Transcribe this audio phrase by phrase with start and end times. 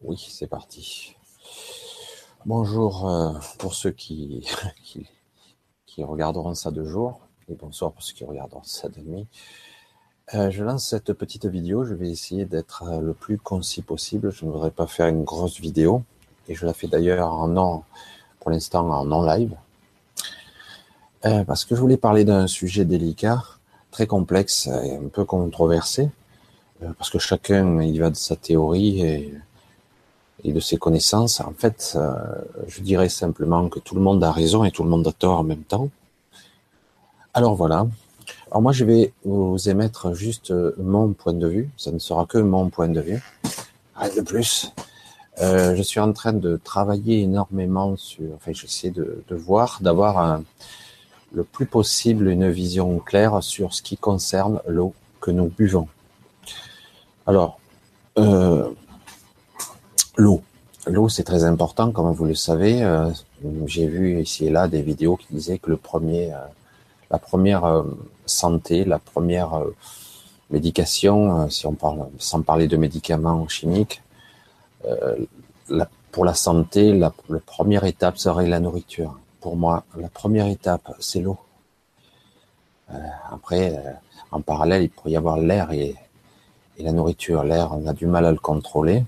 [0.00, 1.16] Oui, c'est parti.
[2.46, 4.46] Bonjour euh, pour ceux qui,
[5.98, 9.26] regarderont ça de jour et bonsoir pour ceux qui regarderont ça de nuit.
[10.34, 11.84] Euh, je lance cette petite vidéo.
[11.84, 14.30] Je vais essayer d'être euh, le plus concis possible.
[14.30, 16.04] Je ne voudrais pas faire une grosse vidéo
[16.46, 17.82] et je la fais d'ailleurs en non,
[18.38, 19.56] pour l'instant en non live.
[21.22, 23.42] Parce que je voulais parler d'un sujet délicat,
[23.90, 26.08] très complexe et un peu controversé,
[26.96, 29.34] parce que chacun il va de sa théorie et
[30.44, 31.40] et de ses connaissances.
[31.40, 32.14] En fait, euh,
[32.68, 35.40] je dirais simplement que tout le monde a raison et tout le monde a tort
[35.40, 35.88] en même temps.
[37.34, 37.86] Alors voilà.
[38.50, 41.70] Alors moi, je vais vous émettre juste euh, mon point de vue.
[41.76, 43.22] Ça ne sera que mon point de vue.
[43.96, 44.72] Rien de plus.
[45.40, 48.24] Euh, je suis en train de travailler énormément sur.
[48.34, 50.40] Enfin, j'essaie de, voir, d'avoir
[51.32, 55.88] le plus possible une vision claire sur ce qui concerne l'eau que nous buvons.
[57.26, 57.60] Alors,
[60.18, 60.42] L'eau.
[60.88, 62.82] L'eau, c'est très important, comme vous le savez.
[62.82, 63.08] Euh,
[63.66, 66.38] j'ai vu ici et là des vidéos qui disaient que le premier, euh,
[67.12, 67.84] la première euh,
[68.26, 69.62] santé, la première
[70.50, 74.02] médication, si on parle, sans parler de médicaments chimiques,
[76.10, 77.12] pour la santé, la,
[77.46, 79.18] première étape serait la nourriture.
[79.40, 81.38] Pour moi, la première étape, c'est l'eau.
[83.30, 83.80] après,
[84.32, 85.94] en parallèle, il pourrait y avoir l'air et
[86.78, 87.44] la nourriture.
[87.44, 89.04] L'air, on a du mal à le contrôler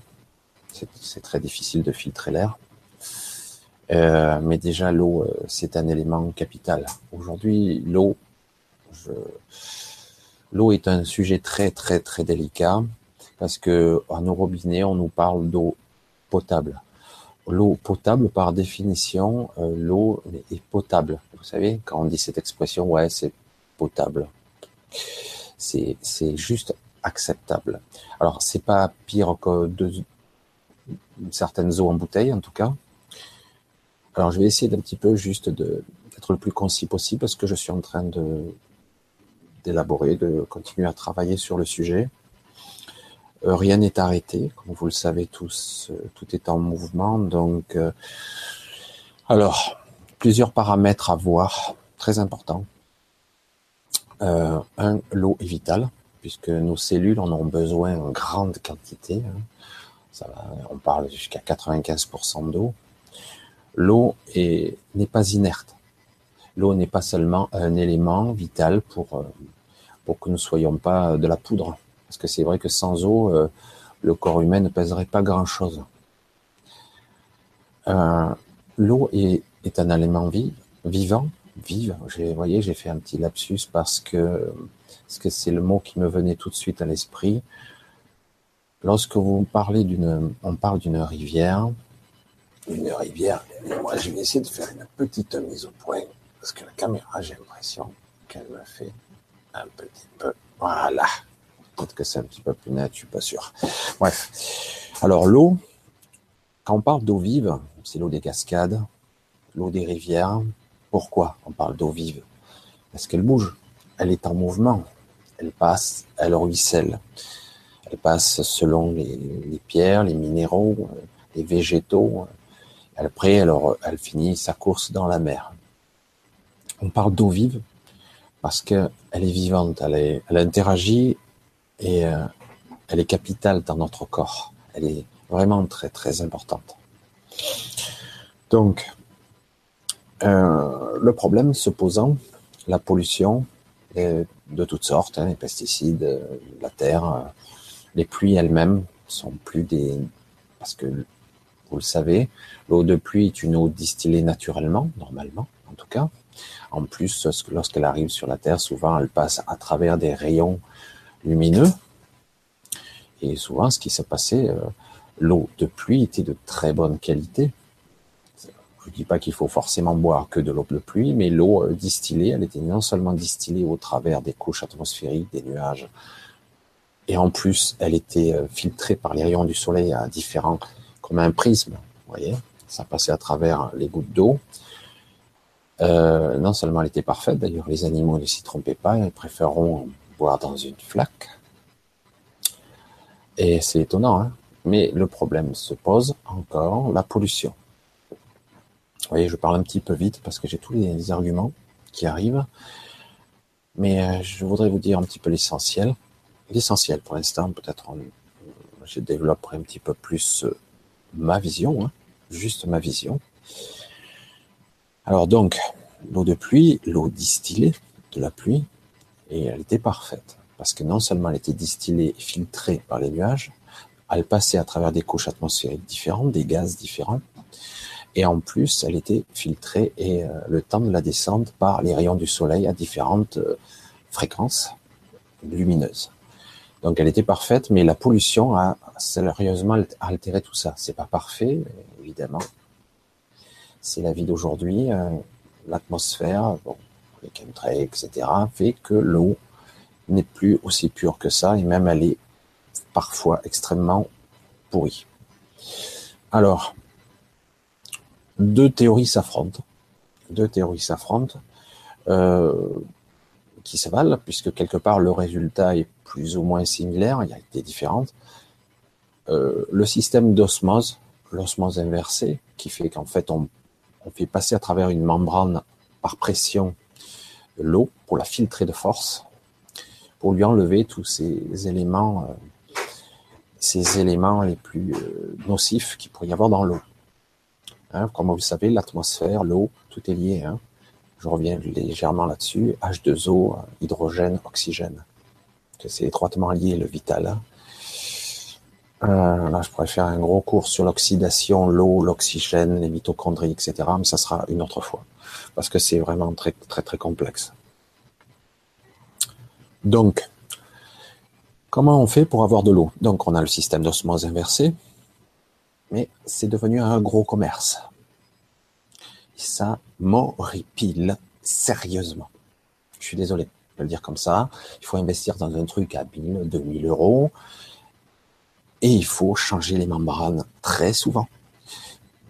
[0.71, 2.57] c'est très difficile de filtrer l'air.
[3.91, 6.85] Euh, mais déjà, l'eau, euh, c'est un élément capital.
[7.11, 8.15] Aujourd'hui, l'eau,
[10.53, 12.83] l'eau est un sujet très, très, très délicat
[13.41, 15.75] parce que à nos robinets, on nous parle d'eau
[16.29, 16.79] potable.
[17.47, 21.19] L'eau potable, par définition, euh, l'eau est potable.
[21.35, 23.31] Vous savez, quand on dit cette expression, ouais, c'est
[23.77, 24.27] potable.
[25.57, 25.97] C'est,
[26.35, 27.81] juste acceptable.
[28.19, 29.65] Alors, c'est pas pire que
[31.31, 32.73] certaines eaux en bouteille en tout cas.
[34.15, 37.47] Alors je vais essayer d'un petit peu juste d'être le plus concis possible parce que
[37.47, 38.03] je suis en train
[39.63, 42.09] d'élaborer, de continuer à travailler sur le sujet.
[43.43, 47.17] Euh, rien n'est arrêté, comme vous le savez tous, euh, tout est en mouvement.
[47.17, 47.91] Donc, euh,
[49.27, 49.79] alors,
[50.19, 52.65] plusieurs paramètres à voir, très importants.
[54.19, 55.89] un, l'eau est vitale,
[56.21, 59.23] puisque nos cellules en ont besoin en grande quantité.
[59.25, 59.41] Hein
[60.69, 62.73] on parle jusqu'à 95% d'eau.
[63.75, 65.75] L'eau n'est pas inerte.
[66.57, 69.23] L'eau n'est pas seulement un élément vital pour, euh,
[70.05, 71.77] pour que nous ne soyons pas de la poudre.
[72.07, 73.49] Parce que c'est vrai que sans eau, euh,
[74.01, 75.83] le corps humain ne pèserait pas grand-chose.
[77.87, 78.29] Euh,
[78.77, 79.43] l'eau est,
[79.79, 80.29] un élément
[80.83, 81.27] vivant,
[81.65, 81.95] vive.
[82.01, 84.51] Vous voyez, j'ai fait un petit lapsus parce que
[85.07, 87.41] parce que c'est le mot qui me venait tout de suite à l'esprit.
[88.83, 91.69] Lorsque vous parlez d'une, on parle d'une rivière,
[92.67, 93.45] une rivière,
[93.81, 96.01] moi je vais essayer de faire une petite mise au point,
[96.39, 97.91] parce que la caméra, j'ai l'impression
[98.27, 98.91] qu'elle me fait
[99.53, 101.05] un petit peu, voilà.
[101.75, 103.53] Peut-être que c'est un petit peu plus net, je suis pas sûr.
[103.99, 104.91] Bref.
[105.01, 105.57] Alors, l'eau,
[106.63, 108.81] quand on parle d'eau vive, c'est l'eau des cascades,
[109.55, 110.41] l'eau des rivières.
[110.91, 112.21] Pourquoi on parle d'eau vive?
[112.91, 113.55] Parce qu'elle bouge.
[113.97, 114.83] Elle est en mouvement.
[115.37, 116.99] Elle passe, elle ruisselle.
[117.91, 121.01] Elle passe selon les, pierres, les minéraux, euh,
[121.35, 122.25] les végétaux.
[122.95, 125.51] Après, alors, elle finit sa course dans la mer.
[126.81, 127.61] On parle d'eau vive
[128.41, 131.17] parce qu'elle est vivante, elle, interagit
[131.79, 132.25] et euh,
[132.87, 134.53] elle est capitale dans notre corps.
[134.73, 136.75] Elle est vraiment très très importante.
[138.49, 138.89] Donc,
[140.23, 142.17] euh, le problème se posant,
[142.67, 143.45] la pollution
[143.95, 146.21] de toutes sortes, hein, les pesticides,
[146.61, 147.33] la terre,
[147.95, 149.99] les pluies elles-mêmes sont plus des...
[150.59, 152.29] Parce que, vous le savez,
[152.69, 156.09] l'eau de pluie est une eau distillée naturellement, normalement, en tout cas.
[156.71, 160.59] En plus, lorsqu'elle arrive sur la Terre, souvent, elle passe à travers des rayons
[161.25, 161.71] lumineux.
[163.21, 164.55] Et souvent, ce qui s'est passé, euh,
[165.19, 167.51] l'eau de pluie était de très bonne qualité.
[168.83, 171.63] Je ne dis pas qu'il faut forcément boire que de l'eau de pluie, mais l'eau
[171.63, 175.87] euh, distillée, elle était non seulement distillée au travers des couches atmosphériques, des nuages,
[177.11, 180.59] et en plus, elle était euh, filtrée par les rayons du soleil à différents,
[181.01, 182.33] comme un prisme, vous voyez,
[182.69, 184.39] ça passait à travers les gouttes d'eau.
[185.81, 189.89] Euh, non seulement elle était parfaite, d'ailleurs les animaux ne s'y trompaient pas, ils préféreront
[190.17, 191.27] boire dans une flaque.
[193.37, 194.31] Et c'est étonnant, hein
[194.63, 197.53] mais le problème se pose encore, la pollution.
[198.11, 198.17] Vous
[199.09, 201.51] voyez, je parle un petit peu vite parce que j'ai tous les arguments
[201.91, 202.45] qui arrivent,
[203.75, 205.93] mais euh, je voudrais vous dire un petit peu l'essentiel
[206.51, 207.51] l'essentiel pour l'instant.
[207.51, 207.91] Peut-être
[208.85, 210.57] je développerai un petit peu plus euh,
[211.13, 211.91] ma vision, hein,
[212.29, 213.19] juste ma vision.
[215.05, 215.57] Alors donc,
[216.11, 217.73] l'eau de pluie, l'eau distillée
[218.13, 218.65] de la pluie,
[219.29, 220.37] et elle était parfaite.
[220.57, 223.51] Parce que non seulement elle était distillée et filtrée par les nuages,
[224.09, 227.21] elle passait à travers des couches atmosphériques différentes, des gaz différents,
[228.15, 231.95] et en plus, elle était filtrée et euh, le temps de la descente par les
[231.95, 233.55] rayons du soleil à différentes euh,
[234.09, 234.71] fréquences
[235.43, 236.11] lumineuses.
[236.81, 240.73] Donc elle était parfaite, mais la pollution a sérieusement altéré tout ça.
[240.77, 241.59] C'est pas parfait,
[242.01, 242.41] évidemment.
[243.81, 244.91] C'est la vie d'aujourd'hui.
[244.91, 245.09] Euh,
[245.67, 246.75] l'atmosphère, bon,
[247.23, 249.37] les chemtrails, etc., fait que l'eau
[250.09, 252.17] n'est plus aussi pure que ça, et même elle est
[252.93, 254.07] parfois extrêmement
[254.69, 255.05] pourrie.
[256.31, 256.75] Alors,
[258.39, 259.63] deux théories s'affrontent.
[260.29, 261.39] Deux théories s'affrontent,
[262.07, 262.53] euh,
[263.63, 267.37] qui s'avalent, puisque quelque part le résultat est plus ou moins similaire, il y a
[267.53, 268.13] des différentes.
[269.29, 270.99] Euh, le système d'osmose,
[271.31, 273.47] l'osmose inversée, qui fait qu'en fait on,
[274.13, 275.61] fait passer à travers une membrane
[276.01, 276.75] par pression
[277.57, 279.23] l'eau pour la filtrer de force,
[280.19, 282.81] pour lui enlever tous ces éléments, euh,
[283.57, 284.93] ces éléments les plus
[285.47, 286.81] nocifs qu'il pourrait y avoir dans l'eau.
[287.93, 290.43] Hein, comme vous le savez, l'atmosphère, l'eau, tout est lié.
[290.43, 290.59] Hein.
[291.19, 292.75] Je reviens légèrement là-dessus.
[292.81, 295.05] H2O, hydrogène, oxygène.
[295.87, 297.37] C'est étroitement lié, le vital.
[299.03, 303.73] Euh, là, je pourrais faire un gros cours sur l'oxydation, l'eau, l'oxygène, les mitochondries, etc.
[303.97, 305.03] Mais ça sera une autre fois.
[305.55, 307.53] Parce que c'est vraiment très, très, très complexe.
[309.83, 310.29] Donc,
[311.69, 312.91] comment on fait pour avoir de l'eau?
[313.01, 314.73] Donc, on a le système d'osmose inversé
[315.91, 317.79] mais c'est devenu un gros commerce.
[319.35, 322.29] ça m'horripile sérieusement.
[322.99, 323.47] Je suis désolé
[323.81, 324.49] le dire comme ça.
[324.81, 327.31] Il faut investir dans un truc à 1000, 2000 euros.
[328.81, 331.27] Et il faut changer les membranes très souvent.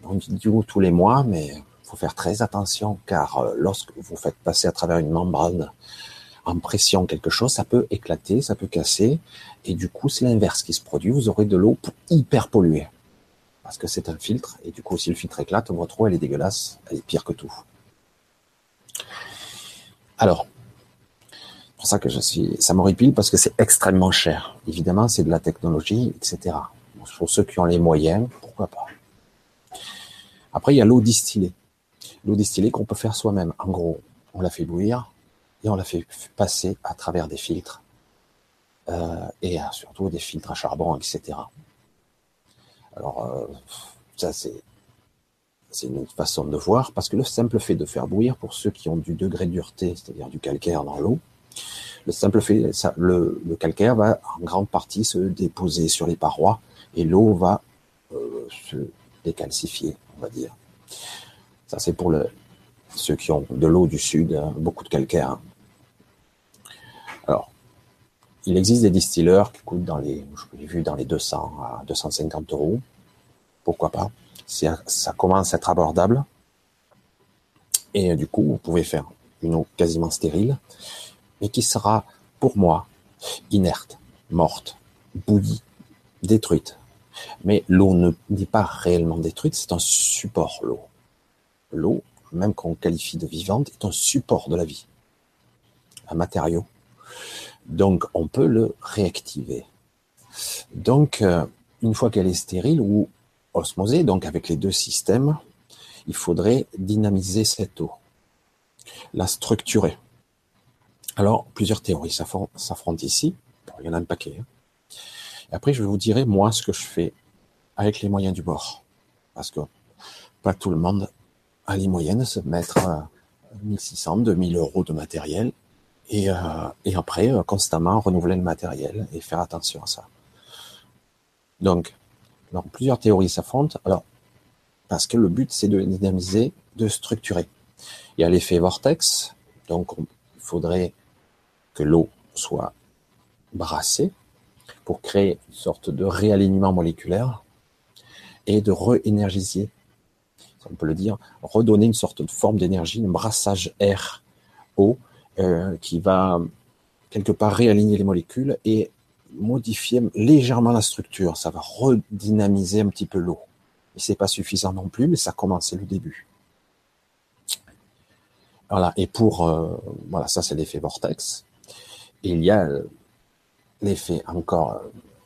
[0.04, 4.16] On dit tous les mois, mais il faut faire très attention car euh, lorsque vous
[4.16, 5.72] faites passer à travers une membrane
[6.44, 9.20] en pression quelque chose, ça peut éclater, ça peut casser.
[9.64, 11.12] Et du coup, c'est l'inverse qui se produit.
[11.12, 11.78] Vous aurez de l'eau
[12.10, 12.88] hyper polluée
[13.72, 16.14] parce que c'est un filtre, et du coup, si le filtre éclate, votre eau, elle
[16.14, 17.54] est dégueulasse, elle est pire que tout.
[20.18, 20.46] Alors,
[21.82, 24.56] pour ça que je suis, ça m'horripile parce que c'est extrêmement cher.
[24.68, 26.56] Évidemment, c'est de la technologie, etc.
[27.18, 28.86] Pour ceux qui ont les moyens, pourquoi pas.
[30.54, 31.52] Après, il y a l'eau distillée.
[32.24, 33.52] L'eau distillée qu'on peut faire soi-même.
[33.58, 34.00] En gros,
[34.36, 35.12] on la fait bouillir
[35.64, 36.06] et on la fait
[36.36, 37.82] passer à travers des filtres
[38.90, 41.20] euh, et surtout des filtres à charbon, etc.
[42.96, 43.48] Alors, euh,
[44.18, 44.62] ça, c'est,
[45.72, 48.70] c'est une façon de voir, parce que le simple fait de faire bouillir, pour ceux
[48.70, 51.18] qui ont du degré de dureté, c'est-à-dire du calcaire dans l'eau,
[52.06, 56.60] le simple fait, le, calcaire va en grande partie se déposer sur les parois
[56.96, 57.62] et l'eau va
[58.14, 58.78] euh, se
[59.24, 60.56] décalcifier, on va dire.
[61.68, 62.14] Ça, c'est pour
[62.96, 65.38] ceux qui ont de l'eau du sud, hein, beaucoup de calcaire.
[67.28, 67.52] Alors,
[68.46, 70.26] il existe des distilleurs qui coûtent dans les,
[70.60, 72.80] je vu, dans les 200 à 250 euros.
[73.64, 74.10] Pourquoi pas?
[74.48, 76.24] Ça commence à être abordable.
[77.94, 79.06] Et du coup, vous pouvez faire
[79.42, 80.58] une eau quasiment stérile,
[81.42, 82.06] mais qui sera,
[82.40, 82.88] pour moi,
[83.52, 83.98] inerte,
[84.30, 84.78] morte,
[85.28, 85.62] bouillie,
[86.24, 86.78] détruite.
[87.44, 90.80] Mais l'eau ne n'est pas réellement détruite, c'est un support, l'eau.
[91.72, 94.86] L'eau, même qu'on qualifie de vivante, est un support de la vie.
[96.10, 96.66] Un matériau
[97.66, 99.66] donc, on peut le réactiver.
[100.74, 101.46] Donc, euh,
[101.82, 103.10] une fois qu'elle est stérile ou
[103.54, 105.38] osmosée, donc avec les deux systèmes,
[106.08, 107.92] il faudrait dynamiser cette eau,
[109.14, 109.98] la structurer.
[111.16, 113.36] Alors, plusieurs théories s'affrontent ici.
[113.80, 114.38] il y en a un paquet.
[114.40, 114.46] Hein.
[115.52, 117.14] Après, je vous dirai, moi, ce que je fais
[117.76, 118.84] avec les moyens du bord.
[119.34, 119.60] Parce que
[120.42, 121.10] pas tout le monde
[121.68, 123.10] a les moyens de se mettre à
[123.64, 125.52] 1600, 2000 euros de matériel
[126.10, 126.36] et, euh,
[126.86, 130.08] et après euh, constamment renouveler le matériel et faire attention à ça.
[131.60, 131.96] Donc,
[132.52, 133.80] alors, plusieurs théories s'affrontent.
[133.86, 134.04] Alors,
[134.88, 137.48] parce que le but c'est de dynamiser, de structurer.
[138.18, 139.36] Il y a l'effet vortex,
[139.68, 140.06] donc il
[140.42, 140.94] faudrait
[141.74, 142.74] que l'eau soit
[143.54, 144.12] brassée
[144.86, 147.44] pour créer une sorte de réalignement moléculaire
[148.48, 149.70] et de re-énergiser,
[150.70, 154.98] on peut le dire, redonner une sorte de forme d'énergie, un brassage air-eau
[155.40, 156.40] euh, qui va
[157.10, 158.92] quelque part réaligner les molécules et
[159.34, 161.38] modifier légèrement la structure.
[161.38, 163.40] Ça va redynamiser un petit peu l'eau.
[163.96, 166.28] Et c'est pas suffisant non plus, mais ça commence, c'est le début.
[168.70, 168.94] Voilà.
[168.96, 169.78] Et pour, euh,
[170.10, 171.46] voilà, ça c'est l'effet vortex.
[172.24, 172.84] Il y a euh,
[173.82, 174.82] l'effet encore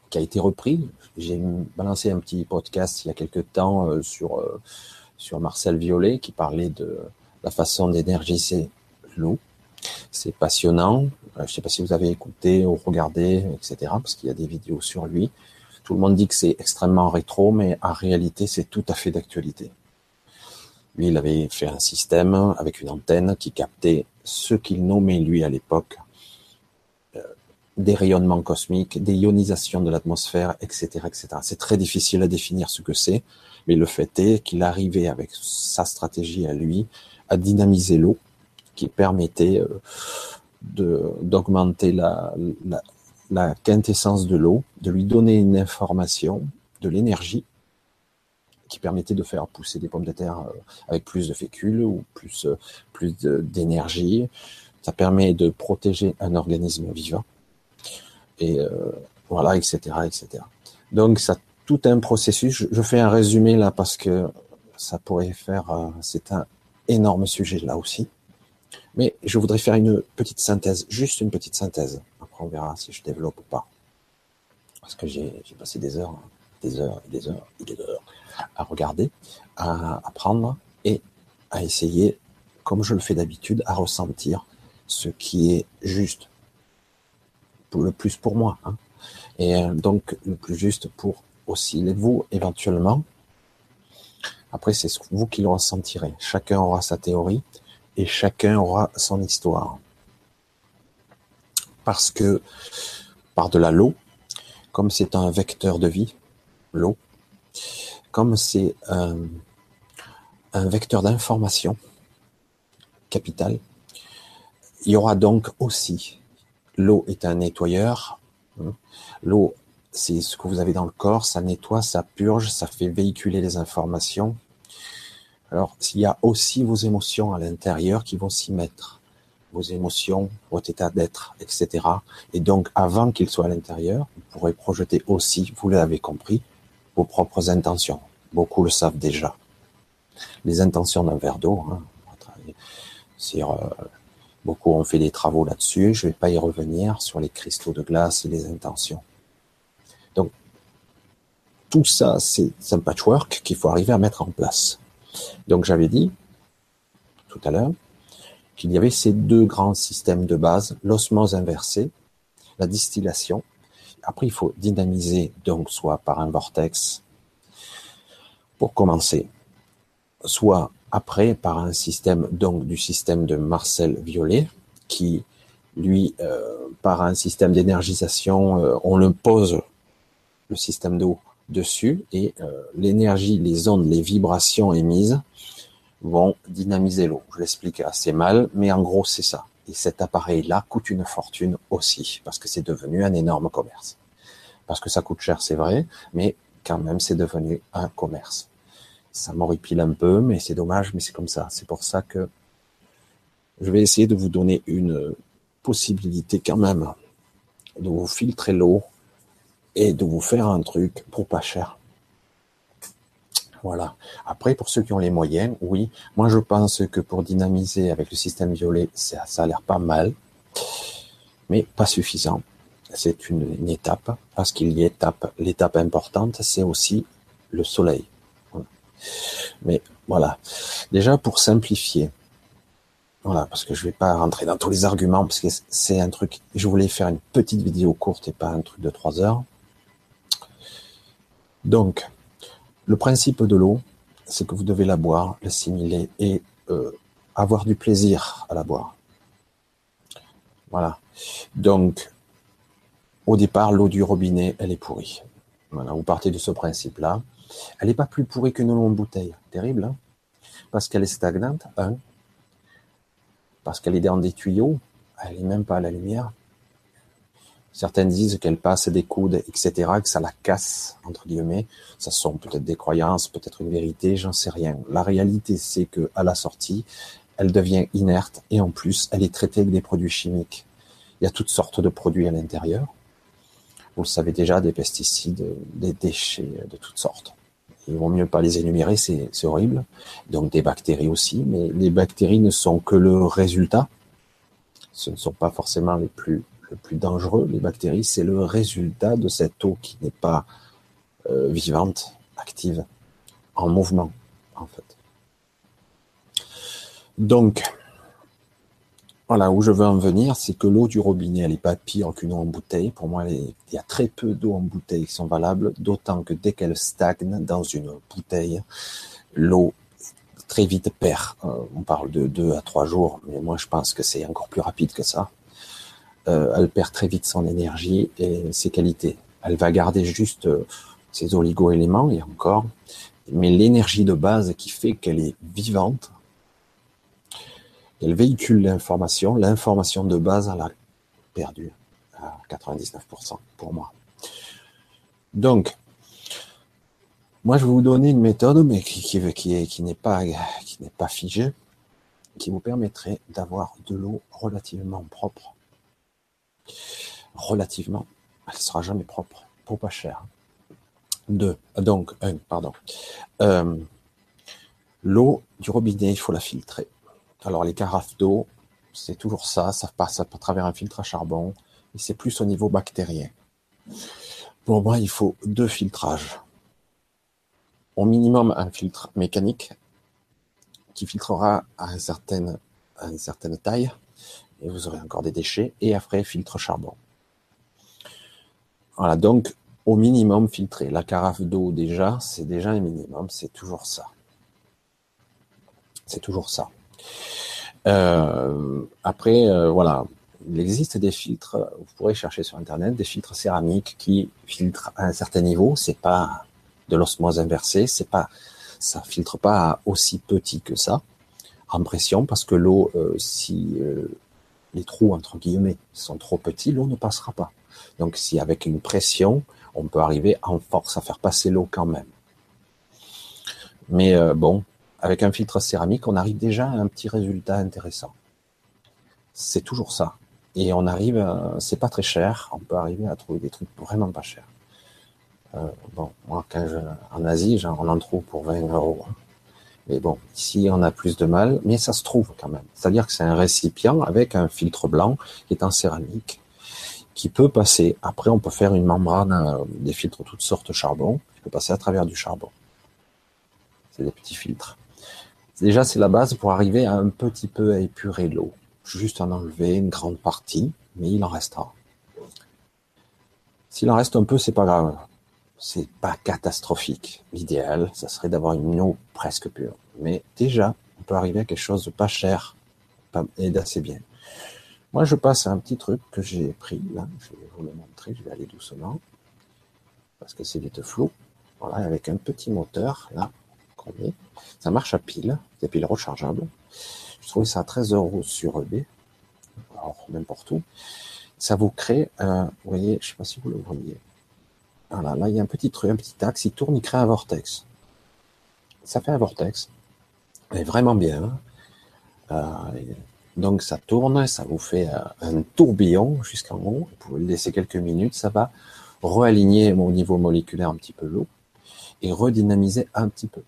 [0.10, 0.90] qui a été repris.
[1.18, 1.42] J'ai
[1.76, 4.62] balancé un petit podcast il y a quelque temps euh, sur euh,
[5.18, 7.00] sur Marcel Violet qui parlait de
[7.44, 8.70] la façon d'énergiser
[9.18, 9.38] l'eau.
[10.12, 11.08] C'est passionnant.
[11.36, 13.78] Je ne sais pas si vous avez écouté ou regardé, etc.
[13.92, 15.32] Parce qu'il y a des vidéos sur lui.
[15.84, 19.12] Tout le monde dit que c'est extrêmement rétro, mais en réalité, c'est tout à fait
[19.12, 19.72] d'actualité.
[20.96, 25.44] Lui, il avait fait un système avec une antenne qui captait ce qu'il nommait lui
[25.44, 26.05] à l'époque euh,
[27.78, 31.28] des rayonnements cosmiques, des ionisations de l'atmosphère, etc., etc.
[31.42, 33.24] C'est très difficile à définir ce que c'est,
[33.68, 36.88] mais le fait est qu'il arrivait avec sa stratégie à lui
[37.28, 38.18] à dynamiser l'eau,
[38.76, 42.34] qui permettait euh, d'augmenter la,
[42.66, 42.82] la,
[43.32, 46.48] la quintessence de l'eau, de lui donner une information,
[46.82, 47.44] de l'énergie,
[48.68, 52.04] qui permettait de faire pousser des pommes de terre euh, avec plus de fécule ou
[52.14, 52.58] plus, euh,
[52.94, 54.28] plus d'énergie.
[54.82, 57.24] Ça permet de protéger un organisme vivant.
[58.40, 58.92] Et euh,
[59.30, 60.44] voilà, etc., etc.
[60.92, 62.68] Donc, ça tout un processus.
[62.72, 64.28] Je, fais un résumé là parce que
[64.78, 65.66] ça pourrait faire,
[66.02, 66.46] c'est un
[66.88, 68.08] énorme sujet là aussi.
[68.96, 72.02] Mais je voudrais faire une petite synthèse, juste une petite synthèse.
[72.22, 73.66] Après, on verra si je développe ou pas.
[74.80, 76.18] Parce que j'ai passé des heures,
[76.62, 78.04] des heures et des heures et des heures
[78.56, 79.10] à regarder,
[79.58, 81.02] à apprendre et
[81.52, 82.20] à essayer,
[82.64, 84.46] comme je le fais d'habitude, à ressentir
[84.88, 86.30] ce qui est juste.
[87.74, 88.58] Le plus pour moi.
[88.64, 88.76] Hein.
[89.38, 93.04] Et euh, donc le plus juste pour aussi vous éventuellement.
[94.54, 96.14] Après, c'est vous qui le ressentirez.
[96.18, 97.44] Chacun aura sa théorie
[97.98, 99.78] et chacun aura son histoire.
[101.84, 102.42] Parce que
[103.36, 103.94] par de la l'eau,
[104.72, 106.16] comme c'est un vecteur de vie,
[106.72, 106.96] l'eau,
[108.12, 109.18] comme c'est un,
[110.54, 111.76] vecteur d'information
[113.10, 113.60] capital,
[114.86, 116.22] il y aura donc aussi
[116.78, 118.20] l'eau est un nettoyeur.
[118.62, 118.74] Hein.
[119.24, 119.54] L'eau,
[119.92, 123.42] c'est ce que vous avez dans le corps, ça nettoie, ça purge, ça fait véhiculer
[123.42, 124.36] les informations.
[125.52, 129.00] Alors, il y a aussi vos émotions à l'intérieur qui vont s'y mettre.
[129.54, 131.88] Vos émotions, votre état d'être, etc.
[132.34, 136.42] Et donc, avant qu'ils soient à l'intérieur, vous pourrez projeter aussi, vous l'avez compris,
[136.96, 138.02] vos propres intentions.
[138.34, 139.38] Beaucoup le savent déjà.
[140.44, 141.82] Les intentions d'un verre d'eau, hein,
[143.36, 143.68] euh,
[144.46, 145.94] beaucoup ont fait des travaux là-dessus.
[145.94, 149.02] Je ne vais pas y revenir sur les cristaux de glace et les intentions.
[150.16, 150.32] Donc,
[151.70, 154.80] tout ça, c'est un patchwork qu'il faut arriver à mettre en place.
[155.48, 156.12] Donc, j'avais dit
[157.28, 157.72] tout à l'heure
[158.56, 161.90] qu'il y avait ces deux grands systèmes de base, l'osmose inversée,
[162.60, 163.44] la distillation
[164.06, 167.02] après, il faut dynamiser, donc, soit par un vortex,
[168.60, 169.28] pour commencer,
[170.24, 174.48] soit après par un système, donc, du système de Marcel Violet,
[174.88, 175.24] qui,
[175.76, 179.60] lui, euh, par un système d'énergisation, euh, on le pose,
[180.50, 185.20] le système d'eau, dessus, et euh, l'énergie, les ondes, les vibrations émises
[186.02, 187.24] vont dynamiser l'eau.
[187.36, 189.46] Je l'explique assez mal, mais en gros, c'est ça.
[189.68, 193.98] Et cet appareil-là coûte une fortune aussi, parce que c'est devenu un énorme commerce.
[194.66, 196.36] Parce que ça coûte cher, c'est vrai, mais
[196.66, 198.48] quand même, c'est devenu un commerce.
[199.16, 201.48] Ça m'horripile un peu, mais c'est dommage, mais c'est comme ça.
[201.50, 202.28] C'est pour ça que
[203.62, 205.16] je vais essayer de vous donner une
[205.64, 206.94] possibilité quand même
[207.80, 208.84] de vous filtrer l'eau
[209.74, 211.78] et de vous faire un truc pour pas cher.
[213.64, 213.96] Voilà.
[214.26, 218.12] Après, pour ceux qui ont les moyens, oui, moi je pense que pour dynamiser avec
[218.12, 220.12] le système violet, ça, a l'air pas mal,
[221.50, 222.42] mais pas suffisant.
[222.94, 225.34] C'est une, étape, parce qu'il y a étape.
[225.40, 227.06] L'étape importante, c'est aussi
[227.52, 228.06] le soleil.
[229.64, 230.38] Mais voilà.
[230.92, 232.10] Déjà pour simplifier,
[233.24, 236.10] voilà, parce que je vais pas rentrer dans tous les arguments, parce que c'est un
[236.10, 236.40] truc.
[236.54, 239.44] Je voulais faire une petite vidéo courte et pas un truc de trois heures.
[241.64, 242.08] Donc,
[242.86, 243.82] le principe de l'eau,
[244.26, 246.92] c'est que vous devez la boire, l'assimiler et euh,
[247.36, 248.96] avoir du plaisir à la boire.
[250.70, 251.00] Voilà.
[251.56, 252.12] Donc,
[253.26, 255.24] au départ, l'eau du robinet, elle est pourrie.
[255.72, 257.24] Voilà, vous partez de ce principe-là.
[257.80, 259.36] Elle n'est pas plus pourrie qu'une en bouteille.
[259.52, 259.96] Terrible, hein
[260.72, 261.98] Parce qu'elle est stagnante, un.
[263.64, 264.80] Parce qu'elle est dans des tuyaux.
[265.24, 266.32] Elle n'est même pas à la lumière.
[267.76, 271.68] Certaines disent qu'elle passe des coudes, etc., que ça la casse, entre guillemets.
[272.00, 274.78] Ça sont peut-être des croyances, peut-être une vérité, j'en sais rien.
[274.90, 276.86] La réalité, c'est que à la sortie,
[277.36, 280.66] elle devient inerte et en plus, elle est traitée avec des produits chimiques.
[281.20, 282.95] Il y a toutes sortes de produits à l'intérieur.
[283.96, 287.34] Vous le savez déjà, des pesticides, des déchets de toutes sortes.
[287.88, 289.86] Il vaut mieux pas les énumérer, c'est horrible.
[290.30, 293.88] Donc des bactéries aussi, mais les bactéries ne sont que le résultat.
[294.92, 299.16] Ce ne sont pas forcément les plus le plus dangereux, les bactéries, c'est le résultat
[299.16, 300.46] de cette eau qui n'est pas
[301.30, 302.84] euh, vivante, active,
[303.56, 304.12] en mouvement,
[304.56, 304.98] en fait.
[307.18, 307.64] Donc,
[309.28, 312.14] voilà, où je veux en venir, c'est que l'eau du robinet, elle n'est pas pire
[312.14, 312.92] qu'une eau en bouteille.
[312.92, 316.34] Pour moi, il y a très peu d'eau en bouteille qui sont valables, d'autant que
[316.34, 318.62] dès qu'elle stagne dans une bouteille,
[319.34, 319.74] l'eau
[320.48, 321.36] très vite perd.
[321.44, 324.48] Euh, on parle de deux à trois jours, mais moi je pense que c'est encore
[324.48, 325.30] plus rapide que ça.
[326.28, 329.18] Euh, elle perd très vite son énergie et ses qualités.
[329.42, 330.66] Elle va garder juste euh,
[331.12, 332.66] ses oligo-éléments et encore,
[333.32, 336.12] mais l'énergie de base qui fait qu'elle est vivante,
[338.02, 340.70] elle véhicule l'information, l'information de base, elle a
[341.34, 341.72] perdu
[342.18, 343.92] à 99% pour moi.
[345.34, 345.76] Donc,
[347.44, 349.02] moi, je vais vous donner une méthode, mais qui,
[349.34, 350.22] qui, n'est pas,
[350.98, 351.54] pas figée,
[352.40, 355.54] qui vous permettrait d'avoir de l'eau relativement propre.
[357.36, 358.08] Relativement,
[358.48, 360.26] elle sera jamais propre, pour pas cher.
[361.28, 362.72] Deux, donc, un, pardon.
[363.42, 363.78] Euh,
[365.04, 366.88] l'eau du robinet, il faut la filtrer.
[367.46, 368.48] Alors, les carafes d'eau,
[368.92, 371.54] c'est toujours ça, ça passe à travers un filtre à charbon,
[371.94, 373.30] et c'est plus au niveau bactérien.
[374.66, 376.40] Pour moi, il faut deux filtrages
[377.96, 379.74] au minimum un filtre mécanique
[380.94, 382.58] qui filtrera à, une certaine,
[383.62, 383.92] taille
[384.62, 386.94] et vous aurez encore des déchets et après filtre charbon.
[388.98, 389.54] Voilà, donc
[389.86, 390.90] au minimum filtré.
[390.90, 394.06] La carafe d'eau déjà, c'est déjà un minimum, c'est toujours ça.
[396.06, 396.70] C'est toujours ça.
[397.88, 400.06] Euh, après, euh, voilà,
[400.50, 405.06] il existe des filtres, vous pourrez chercher sur internet, des filtres céramiques qui filtrent à
[405.06, 405.76] un certain niveau.
[405.76, 406.46] C'est pas
[406.90, 408.30] de l'osmose inversée, c'est pas,
[408.80, 411.02] ça filtre pas aussi petit que ça
[411.70, 414.08] en pression parce que l'eau, euh, si euh,
[414.74, 417.52] les trous entre guillemets sont trop petits, l'eau ne passera pas.
[418.00, 419.44] Donc si avec une pression,
[419.74, 422.06] on peut arriver en force à faire passer l'eau quand même.
[423.90, 424.64] Mais euh, bon,
[425.06, 428.12] avec un filtre céramique, on arrive déjà à un petit résultat intéressant.
[429.34, 430.16] C'est toujours ça.
[430.56, 431.24] Et on arrive,
[431.60, 434.48] c'est pas très cher, on peut arriver à trouver des trucs vraiment pas chers.
[435.54, 436.78] Euh, bon, moi, quand je,
[437.12, 439.06] en Asie, on en trouve pour 20 euros.
[439.88, 442.64] Mais bon, ici, on a plus de mal, mais ça se trouve quand même.
[442.74, 446.42] C'est-à-dire que c'est un récipient avec un filtre blanc qui est en céramique,
[447.14, 447.96] qui peut passer.
[448.02, 451.74] Après, on peut faire une membrane, euh, des filtres toutes sortes charbon, qui peut passer
[451.74, 452.50] à travers du charbon.
[453.92, 454.78] C'est des petits filtres.
[455.62, 458.52] Déjà, c'est la base pour arriver à un petit peu à épurer l'eau.
[458.84, 461.74] Juste en enlever une grande partie, mais il en restera.
[463.70, 464.96] S'il en reste un peu, c'est pas grave
[465.58, 467.24] c'est pas catastrophique.
[467.34, 469.76] L'idéal, ça serait d'avoir une eau presque pure.
[470.00, 472.56] Mais déjà, on peut arriver à quelque chose de pas cher
[473.38, 474.00] et d'assez bien.
[474.94, 477.08] Moi, je passe à un petit truc que j'ai pris là.
[477.20, 478.14] Je vais vous le montrer.
[478.16, 479.00] Je vais aller doucement
[480.20, 481.10] parce que c'est vite flou.
[481.60, 483.32] Voilà, avec un petit moteur là
[484.60, 486.48] Ça marche à pile, des piles rechargeables.
[487.22, 488.86] Je trouvais ça à 13 euros sur eBay,
[490.10, 490.62] n'importe où.
[491.38, 493.98] Ça vous crée, vous voyez, je sais pas si vous le voyez,
[494.90, 496.98] voilà, là, il y a un petit truc, un petit axe, il tourne, il crée
[496.98, 497.66] un vortex.
[498.84, 499.70] Ça fait un vortex.
[500.54, 501.38] est vraiment bien.
[502.32, 502.54] Euh,
[503.36, 506.88] donc, ça tourne, ça vous fait euh, un tourbillon jusqu'en haut.
[506.90, 508.52] Vous pouvez le laisser quelques minutes, ça va
[509.04, 511.28] réaligner au niveau moléculaire un petit peu l'eau
[512.02, 513.42] et redynamiser un petit peu.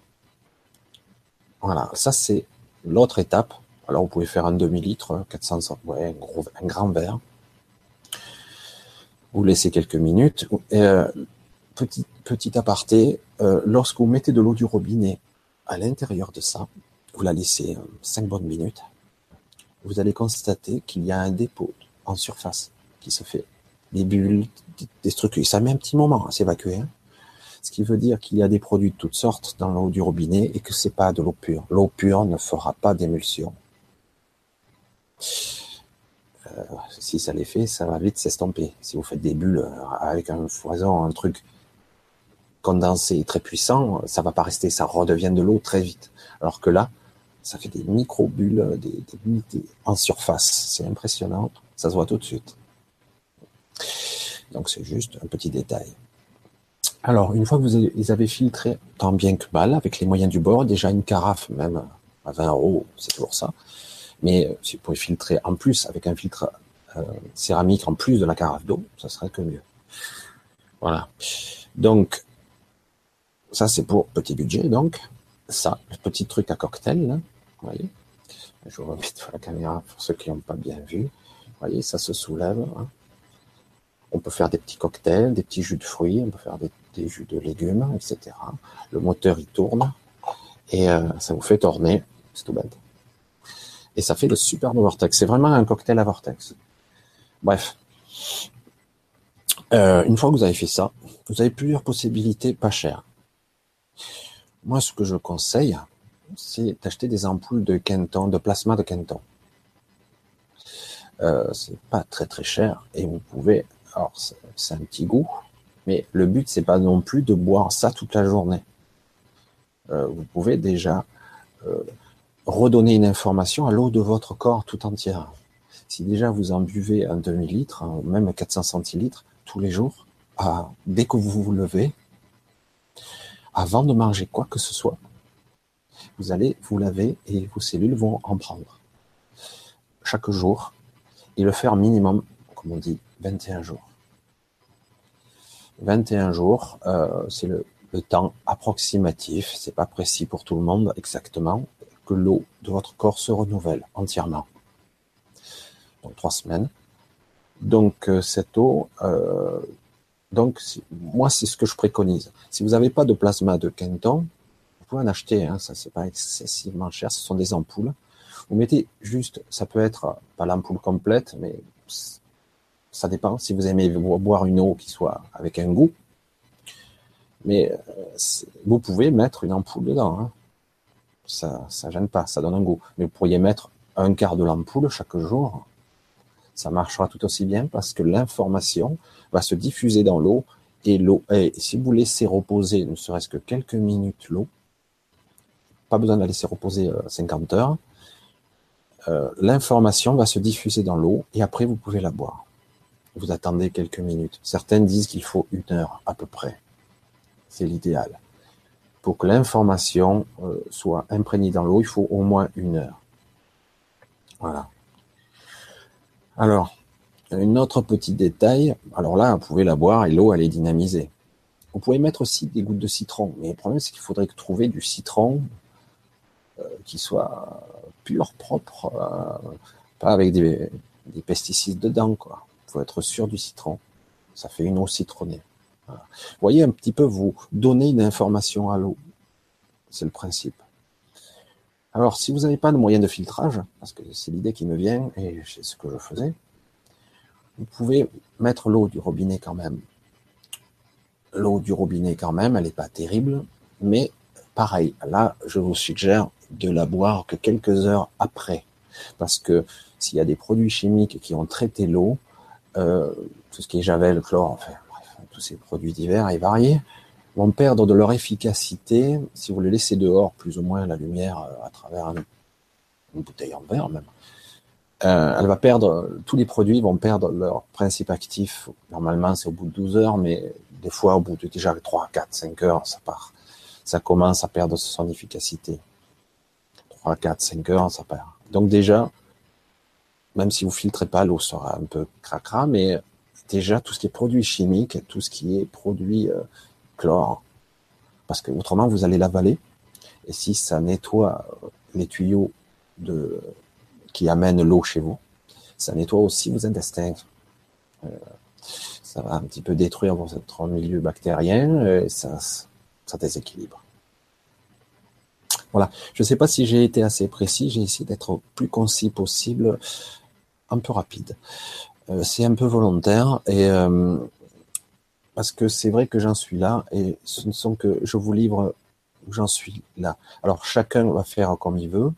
[1.62, 2.46] Voilà, ça c'est
[2.86, 3.54] l'autre étape.
[3.88, 7.20] Alors vous pouvez faire un demi-litre, 400, ouais, un, gros, un grand verre.
[9.34, 10.48] Vous laissez quelques minutes.
[10.74, 11.10] Euh,
[11.76, 15.20] petit, petit aparté, euh, lorsque vous mettez de l'eau du robinet
[15.66, 16.68] à l'intérieur de ça,
[17.14, 18.82] vous la laissez 5 euh, bonnes minutes,
[19.84, 21.72] vous allez constater qu'il y a un dépôt
[22.06, 23.46] en surface qui se fait.
[23.94, 24.48] Des bulles,
[25.02, 25.46] des structures.
[25.46, 26.76] Ça met un petit moment à s'évacuer.
[26.76, 26.90] Hein.
[27.62, 30.02] Ce qui veut dire qu'il y a des produits de toutes sortes dans l'eau du
[30.02, 31.66] robinet et que c'est pas de l'eau pure.
[31.70, 33.54] L'eau pure ne fera pas d'émulsion.
[36.58, 36.64] Euh,
[37.00, 38.74] si ça l'est fait, ça va vite s'estomper.
[38.82, 39.68] Si vous faites des bulles
[40.00, 41.44] avec un foison, un truc
[42.62, 46.12] condensé très puissant, ça va pas rester, ça redevient de l'eau très vite.
[46.42, 46.90] Alors que là,
[47.42, 50.68] ça fait des micro-bulles, des, des, en surface.
[50.70, 52.58] C'est impressionnant, ça se voit tout de suite.
[54.52, 55.88] Donc c'est juste un petit détail.
[57.08, 60.30] Alors, une fois que vous les avez filtrés tant bien que mal, avec les moyens
[60.30, 61.82] du bord, déjà une carafe, même
[62.26, 63.54] à 20 euros, c'est toujours ça.
[64.22, 66.52] Mais euh, si vous pouvez filtrer en plus avec un filtre
[66.98, 69.62] euh, céramique en plus de la carafe d'eau, ça serait que mieux.
[70.82, 71.08] Voilà.
[71.78, 72.26] Donc,
[73.54, 75.00] ça, c'est pour petit budget, donc.
[75.48, 77.22] Ça, le petit truc à cocktail.
[77.62, 77.88] Vous voyez
[78.66, 81.04] Je vous remets la caméra pour ceux qui n'ont pas bien vu.
[81.04, 82.68] Vous voyez, ça se soulève.
[82.78, 82.90] Hein.
[84.12, 86.58] On peut faire des petits cocktails, des petits jus de fruits, on peut faire
[86.98, 88.36] des, jus de légumes, etc.
[88.92, 89.94] Le moteur, il tourne
[90.72, 92.04] et euh, ça vous fait tourner.
[92.34, 92.78] C'est tout bête.
[93.96, 95.18] Et ça fait le superbe vortex.
[95.18, 96.56] C'est vraiment un cocktail à vortex.
[97.42, 97.78] Bref.
[99.74, 100.92] Euh, une fois que vous avez fait ça,
[101.28, 103.04] vous avez plusieurs possibilités pas chères.
[104.64, 105.78] Moi, ce que je conseille,
[106.36, 109.20] c'est d'acheter des ampoules de Kenton, de plasma de Kenton.
[111.22, 114.12] Euh, c'est pas très très cher et vous pouvez, alors
[114.56, 115.28] c'est un petit goût,
[115.88, 118.64] mais le but c'est pas non plus de boire ça toute la journée.
[119.90, 121.06] Euh, vous pouvez déjà
[121.66, 121.84] euh,
[122.46, 125.32] redonner une information à l'eau de votre corps tout entière.
[125.88, 130.06] Si déjà vous en buvez un demi-litre, hein, même 400 centilitres tous les jours,
[130.86, 131.92] dès que vous vous levez,
[133.54, 134.98] avant de manger quoi que ce soit,
[136.20, 138.80] vous allez vous laver et vos cellules vont en prendre.
[140.04, 140.74] Chaque jour,
[141.38, 142.24] et le faire minimum,
[142.56, 143.82] comme on dit, 21 jours.
[145.82, 147.66] 21 jours, euh, c'est le,
[148.10, 151.66] temps approximatif, c'est pas précis pour tout le monde exactement,
[152.06, 154.46] que l'eau de votre corps se renouvelle entièrement.
[156.04, 156.70] Donc trois semaines.
[157.60, 159.60] Donc euh, cette eau, euh,
[160.32, 160.62] donc
[160.92, 162.32] moi c'est ce que je préconise.
[162.52, 164.28] Si vous n'avez pas de plasma de Kenton,
[164.80, 167.94] vous pouvez en acheter, hein, ça c'est pas excessivement cher, ce sont des ampoules.
[168.48, 171.60] Vous mettez juste, ça peut être pas l'ampoule complète, mais
[172.98, 175.92] ça dépend si vous aimez boire une eau qui soit avec un goût.
[177.46, 177.78] Mais euh,
[178.66, 180.20] vous pouvez mettre une ampoule dedans.
[180.20, 180.32] Hein.
[181.28, 182.82] Ça, ça gêne pas, ça donne un goût.
[182.98, 185.68] Mais vous pourriez mettre un quart de l'ampoule chaque jour.
[186.56, 188.98] Ça marchera tout aussi bien parce que l'information
[189.32, 190.44] va se diffuser dans l'eau
[190.84, 191.22] et l'eau.
[191.56, 194.48] Si vous laissez reposer, ne serait-ce que quelques minutes l'eau,
[195.88, 197.78] pas besoin de la laisser reposer 50 euh, heures,
[199.08, 202.47] euh, l'information va se diffuser dans l'eau et après vous pouvez la boire.
[203.18, 204.40] Vous attendez quelques minutes.
[204.44, 206.60] Certaines disent qu'il faut une heure à peu près.
[207.50, 208.20] C'est l'idéal.
[209.02, 213.00] Pour que l'information euh, soit imprégnée dans l'eau, il faut au moins une heure.
[214.40, 214.70] Voilà.
[216.38, 216.76] Alors,
[217.32, 218.76] une autre petit détail.
[218.96, 221.10] Alors là, vous pouvez la boire et l'eau, elle est dynamisée.
[221.74, 223.34] Vous pouvez mettre aussi des gouttes de citron.
[223.40, 225.42] Mais le problème, c'est qu'il faudrait trouver du citron
[226.60, 227.64] euh, qui soit
[228.04, 229.56] pur, propre, euh,
[230.00, 230.72] pas avec des,
[231.26, 232.47] pesticides dedans, quoi.
[232.68, 233.80] Faut être sûr du citron.
[234.36, 235.42] Ça fait une eau citronnée.
[235.88, 235.96] Vous
[236.42, 238.98] voyez un petit peu, vous donner une information à l'eau.
[239.90, 240.62] C'est le principe.
[241.94, 244.76] Alors, si vous n'avez pas de moyen de filtrage, parce que c'est l'idée qui me
[244.76, 246.34] vient et c'est ce que je faisais,
[247.58, 249.80] vous pouvez mettre l'eau du robinet quand même.
[251.34, 253.44] L'eau du robinet quand même, elle n'est pas terrible,
[253.82, 254.12] mais
[254.54, 258.64] pareil, là, je vous suggère de la boire que quelques heures après.
[259.18, 259.66] Parce que
[260.00, 262.18] s'il y a des produits chimiques qui ont traité l'eau,
[262.78, 263.12] euh,
[263.52, 266.82] tout ce qui est javel, chlore, enfin, bref, tous ces produits divers et variés,
[267.36, 271.40] vont perdre de leur efficacité si vous les laissez dehors, plus ou moins la lumière
[271.40, 272.14] euh, à travers
[273.16, 274.04] une bouteille en verre même.
[275.06, 278.70] Euh, elle va perdre, tous les produits vont perdre leur principe actif.
[278.92, 282.10] Normalement, c'est au bout de 12 heures, mais des fois, au bout de déjà 3,
[282.12, 283.34] 4, 5 heures, ça part.
[283.84, 285.80] Ça commence à perdre son efficacité.
[286.90, 288.22] 3, 4, 5 heures, ça perd.
[288.52, 289.12] Donc déjà,
[290.38, 293.00] même si vous filtrez pas, l'eau sera un peu cracra, mais
[293.50, 296.42] déjà tout ce qui est produit chimique, tout ce qui est produit euh,
[296.96, 297.42] chlore,
[298.28, 299.58] parce que autrement vous allez l'avaler,
[300.28, 302.52] et si ça nettoie euh, les tuyaux
[304.14, 305.18] qui amènent l'eau chez vous,
[305.78, 307.14] ça nettoie aussi vos intestins.
[308.06, 308.10] Euh,
[309.04, 313.82] ça va un petit peu détruire votre milieu bactérien, et ça, ça déséquilibre.
[315.72, 315.90] Voilà.
[316.14, 317.70] Je ne sais pas si j'ai été assez précis.
[317.70, 319.80] J'ai essayé d'être plus concis possible,
[320.70, 321.36] un peu rapide.
[322.10, 324.18] Euh, c'est un peu volontaire et euh,
[325.36, 328.34] parce que c'est vrai que j'en suis là et ce ne sont que je vous
[328.34, 328.74] livre
[329.28, 330.18] où j'en suis là.
[330.44, 332.12] Alors chacun va faire comme il veut.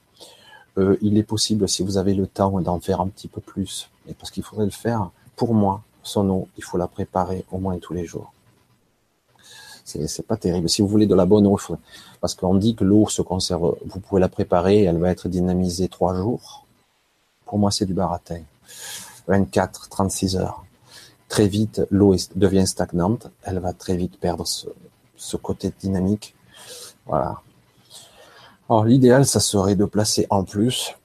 [0.77, 3.89] Euh, il est possible, si vous avez le temps, d'en faire un petit peu plus,
[4.19, 5.09] parce qu'il faudrait le faire.
[5.35, 8.31] Pour moi, son eau, il faut la préparer au moins tous les jours.
[9.83, 10.69] C'est pas terrible.
[10.69, 11.59] Si vous voulez de la bonne eau,
[12.21, 15.87] parce qu'on dit que l'eau se conserve, vous pouvez la préparer, elle va être dynamisée
[15.87, 16.65] trois jours.
[17.49, 18.43] Pour moi, c'est du baratin.
[19.27, 20.63] 24, 36 heures.
[21.29, 23.31] Très vite, l'eau devient stagnante.
[23.41, 26.35] Elle va très vite perdre ce, côté dynamique.
[27.07, 27.41] Voilà.
[28.69, 30.95] Alors, l'idéal, ça serait de placer en plus,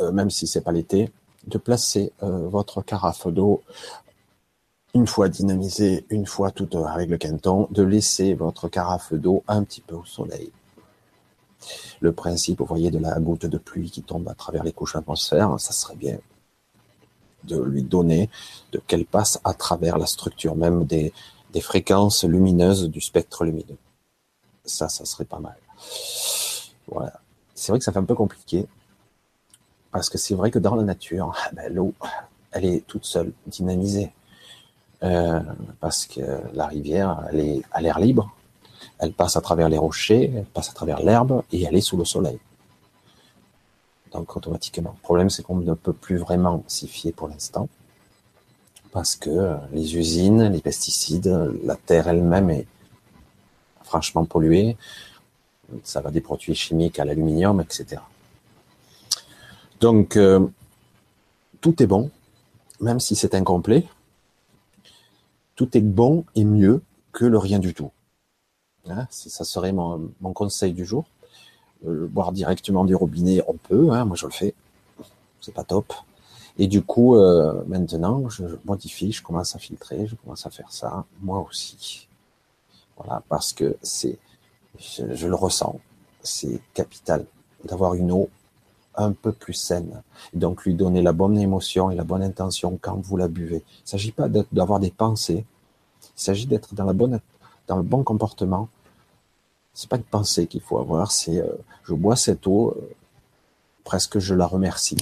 [0.00, 1.10] euh, même si c'est pas l'été,
[1.46, 3.62] de placer euh, votre carafe d'eau
[4.92, 9.64] une fois dynamisé, une fois tout avec le canton, de laisser votre carafe d'eau un
[9.64, 10.52] petit peu au soleil.
[12.00, 14.96] Le principe, vous voyez, de la goutte de pluie qui tombe à travers les couches
[14.96, 16.18] atmosphères, ça serait bien
[17.44, 18.28] de lui donner,
[18.72, 21.12] de qu'elle passe à travers la structure même des,
[21.60, 23.78] fréquences lumineuses du spectre lumineux.
[24.64, 25.56] Ça, ça serait pas mal.
[26.86, 27.20] Voilà.
[27.54, 28.68] C'est vrai que ça fait un peu compliqué,
[29.90, 31.94] parce que c'est vrai que dans la nature, ben, l'eau,
[32.52, 34.12] elle est toute seule, dynamisée.
[35.02, 35.40] Euh,
[35.80, 36.20] parce que
[36.54, 38.32] la rivière, elle est à l'air libre,
[38.98, 41.96] elle passe à travers les rochers, elle passe à travers l'herbe et elle est sous
[41.96, 42.38] le soleil.
[44.12, 44.94] Donc automatiquement.
[44.96, 47.68] Le problème, c'est qu'on ne peut plus vraiment s'y fier pour l'instant
[48.92, 52.66] parce que les usines, les pesticides, la terre elle-même est
[53.82, 54.76] franchement polluée.
[55.84, 58.00] Ça va des produits chimiques à l'aluminium, etc.
[59.80, 60.46] Donc, euh,
[61.60, 62.10] tout est bon,
[62.80, 63.86] même si c'est incomplet.
[65.54, 66.82] Tout est bon et mieux
[67.12, 67.90] que le rien du tout.
[68.90, 71.04] Hein, ça serait mon, conseil du jour.
[71.86, 74.54] Euh, boire directement du robinet, on peut, hein, moi je le fais.
[75.40, 75.92] C'est pas top.
[76.58, 80.72] Et du coup, euh, maintenant, je modifie, je commence à filtrer, je commence à faire
[80.72, 82.08] ça, moi aussi.
[82.96, 84.18] Voilà, parce que c'est,
[84.76, 85.78] je, le ressens,
[86.22, 87.24] c'est capital
[87.64, 88.28] d'avoir une eau
[88.96, 90.02] un peu plus saine.
[90.34, 93.62] donc lui donner la bonne émotion et la bonne intention quand vous la buvez.
[93.78, 95.46] Il ne s'agit pas d'avoir des pensées,
[96.02, 97.20] il s'agit d'être dans la bonne,
[97.68, 98.68] dans le bon comportement.
[99.78, 101.52] C'est pas une pensée qu'il faut avoir, c'est euh,
[101.84, 102.96] je bois cette eau, euh,
[103.84, 104.96] presque je la remercie.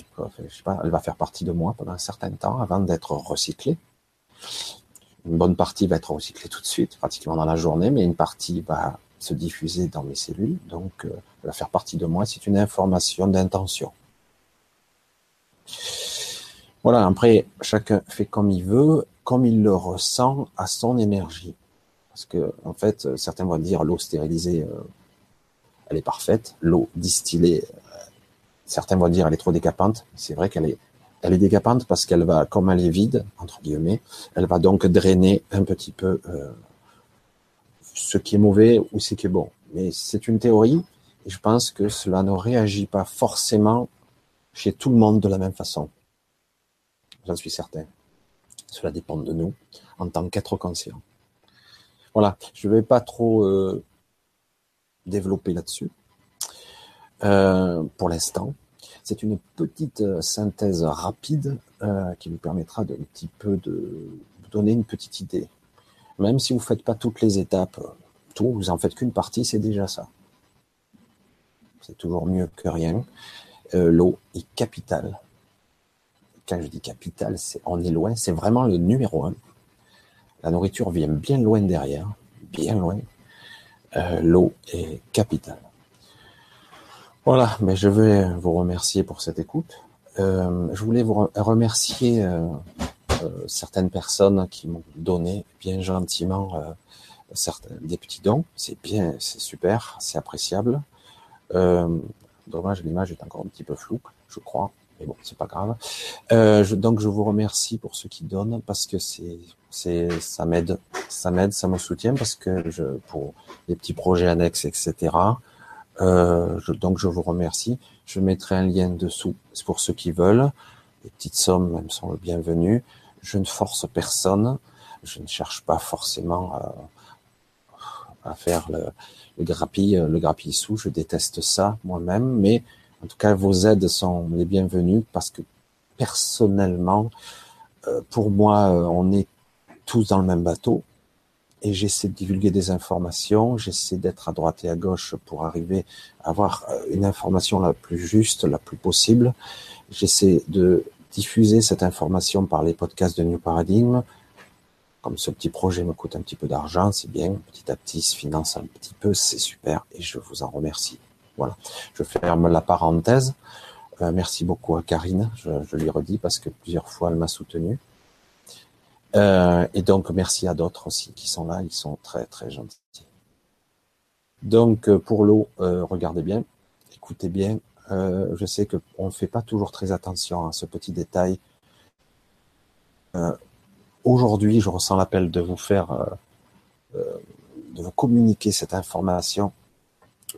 [0.85, 3.79] Elle va faire partie de moi pendant un certain temps avant d'être recyclée.
[5.25, 8.15] Une bonne partie va être recyclée tout de suite, pratiquement dans la journée, mais une
[8.15, 11.11] partie va se diffuser dans mes cellules, donc euh,
[11.43, 12.27] elle va faire partie de moi.
[12.27, 13.93] C'est une information d'intention.
[16.83, 21.55] Voilà, après, chacun fait comme il veut, comme il le ressent à son énergie.
[22.17, 24.81] Parce que, en fait, certains vont dire l'eau stérilisée, euh,
[25.91, 26.55] elle est parfaite.
[26.63, 27.63] L'eau distillée,
[28.67, 30.05] Certains vont dire elle est trop décapante.
[30.17, 30.79] C'est vrai qu'elle est,
[31.23, 34.01] elle est décapante parce qu'elle va, comme elle est vide entre guillemets,
[34.35, 36.53] elle va donc drainer un petit peu euh,
[37.95, 39.51] ce qui est mauvais ou ce qui est bon.
[39.73, 40.83] Mais c'est une théorie
[41.25, 43.89] et je pense que cela ne réagit pas forcément
[44.53, 45.89] chez tout le monde de la même façon.
[47.27, 47.85] J'en suis certain.
[48.67, 49.55] Cela dépend de nous
[49.99, 51.01] en tant qu'être conscient.
[52.17, 53.85] Voilà, je ne vais pas trop euh,
[55.05, 55.91] développer là-dessus.
[57.25, 58.55] Euh, pour l'instant.
[59.05, 61.59] C'est une petite euh, synthèse rapide
[62.19, 64.09] qui vous permettra de un petit peu de
[64.43, 65.47] vous donner une petite idée.
[66.19, 67.79] Même si vous ne faites pas toutes les étapes,
[68.35, 70.09] tout, vous en faites qu'une partie, c'est déjà ça.
[71.83, 73.05] C'est toujours mieux que rien.
[73.75, 75.21] L'eau est capitale.
[76.49, 79.35] Quand je dis capitale, c'est on est loin, c'est vraiment le numéro un.
[80.47, 82.07] La nourriture vient bien loin derrière,
[82.53, 83.01] bien loin.
[84.23, 85.59] L'eau est capitale.
[87.25, 89.81] Voilà, mais je vais vous remercier pour cette écoute.
[90.21, 92.47] Euh, je voulais vous remercier euh,
[93.25, 96.53] euh, certaines personnes qui m'ont donné bien gentiment
[97.81, 98.45] des petits dons.
[98.55, 100.81] C'est bien, c'est super, c'est appréciable.
[101.51, 105.75] dommage, l'image est encore un petit peu floue, je crois, mais bon, c'est pas grave.
[106.77, 109.41] Donc, je vous remercie pour ceux qui donnent parce que c'est,
[109.77, 113.35] c'est, ça m'aide, ça m'aide, ça me soutient parce que je, pour
[113.69, 115.15] les petits projets annexes, etc.
[116.01, 117.79] Euh, donc je vous remercie.
[118.07, 119.35] Je mettrai un lien dessous
[119.67, 120.51] pour ceux qui veulent.
[121.05, 122.83] Les petites sommes même sont le bienvenu.
[123.21, 124.59] Je ne force personne.
[125.03, 126.53] Je ne cherche pas forcément
[128.25, 128.87] à, faire le,
[129.39, 130.77] le grappille, le grappille sous.
[130.77, 132.65] Je déteste ça moi-même, mais
[133.05, 135.43] en tout cas vos aides sont les bienvenues parce que
[135.97, 137.11] personnellement,
[137.89, 139.27] euh, pour moi, euh, on est
[139.87, 140.83] tous dans le même bateau
[141.63, 145.85] et j'essaie de divulguer des informations, j'essaie d'être à droite et à gauche pour arriver
[146.23, 149.33] à avoir euh, une information la plus juste, la plus possible.
[149.91, 154.03] J'essaie de diffuser cette information par les podcasts de New Paradigm.
[155.01, 158.03] Comme ce petit projet me coûte un petit peu d'argent, c'est bien, petit à petit,
[158.03, 160.99] se finance un petit peu, c'est super et je vous en remercie.
[161.37, 161.57] Voilà,
[161.95, 163.35] je ferme la parenthèse.
[164.03, 167.29] Euh, merci beaucoup à Karine, je, je lui redis parce que plusieurs fois elle m'a
[167.29, 167.79] soutenu.
[169.17, 172.79] Euh, et donc, merci à d'autres aussi qui sont là, ils sont très très gentils.
[174.43, 176.45] Donc, euh, pour l'eau, euh, regardez bien,
[176.95, 177.59] écoutez bien.
[177.91, 181.39] je sais que on ne fait pas toujours très attention à ce petit détail.
[184.05, 185.87] Aujourd'hui, je ressens l'appel de vous faire,
[186.95, 189.53] de vous communiquer cette information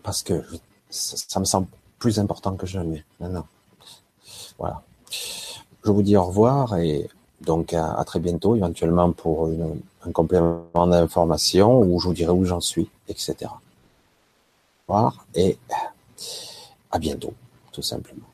[0.03, 0.45] parce que
[0.91, 3.47] ça, ça, me semble plus important que jamais maintenant.
[4.59, 4.83] Voilà.
[5.85, 7.09] Je vous dis au revoir et
[7.41, 9.49] donc à, très bientôt, éventuellement pour
[10.05, 13.51] un complément d'information où je vous dirai où j'en suis, etc.
[14.87, 15.59] Revoir et
[16.91, 17.35] à bientôt,
[17.73, 18.27] tout simplement.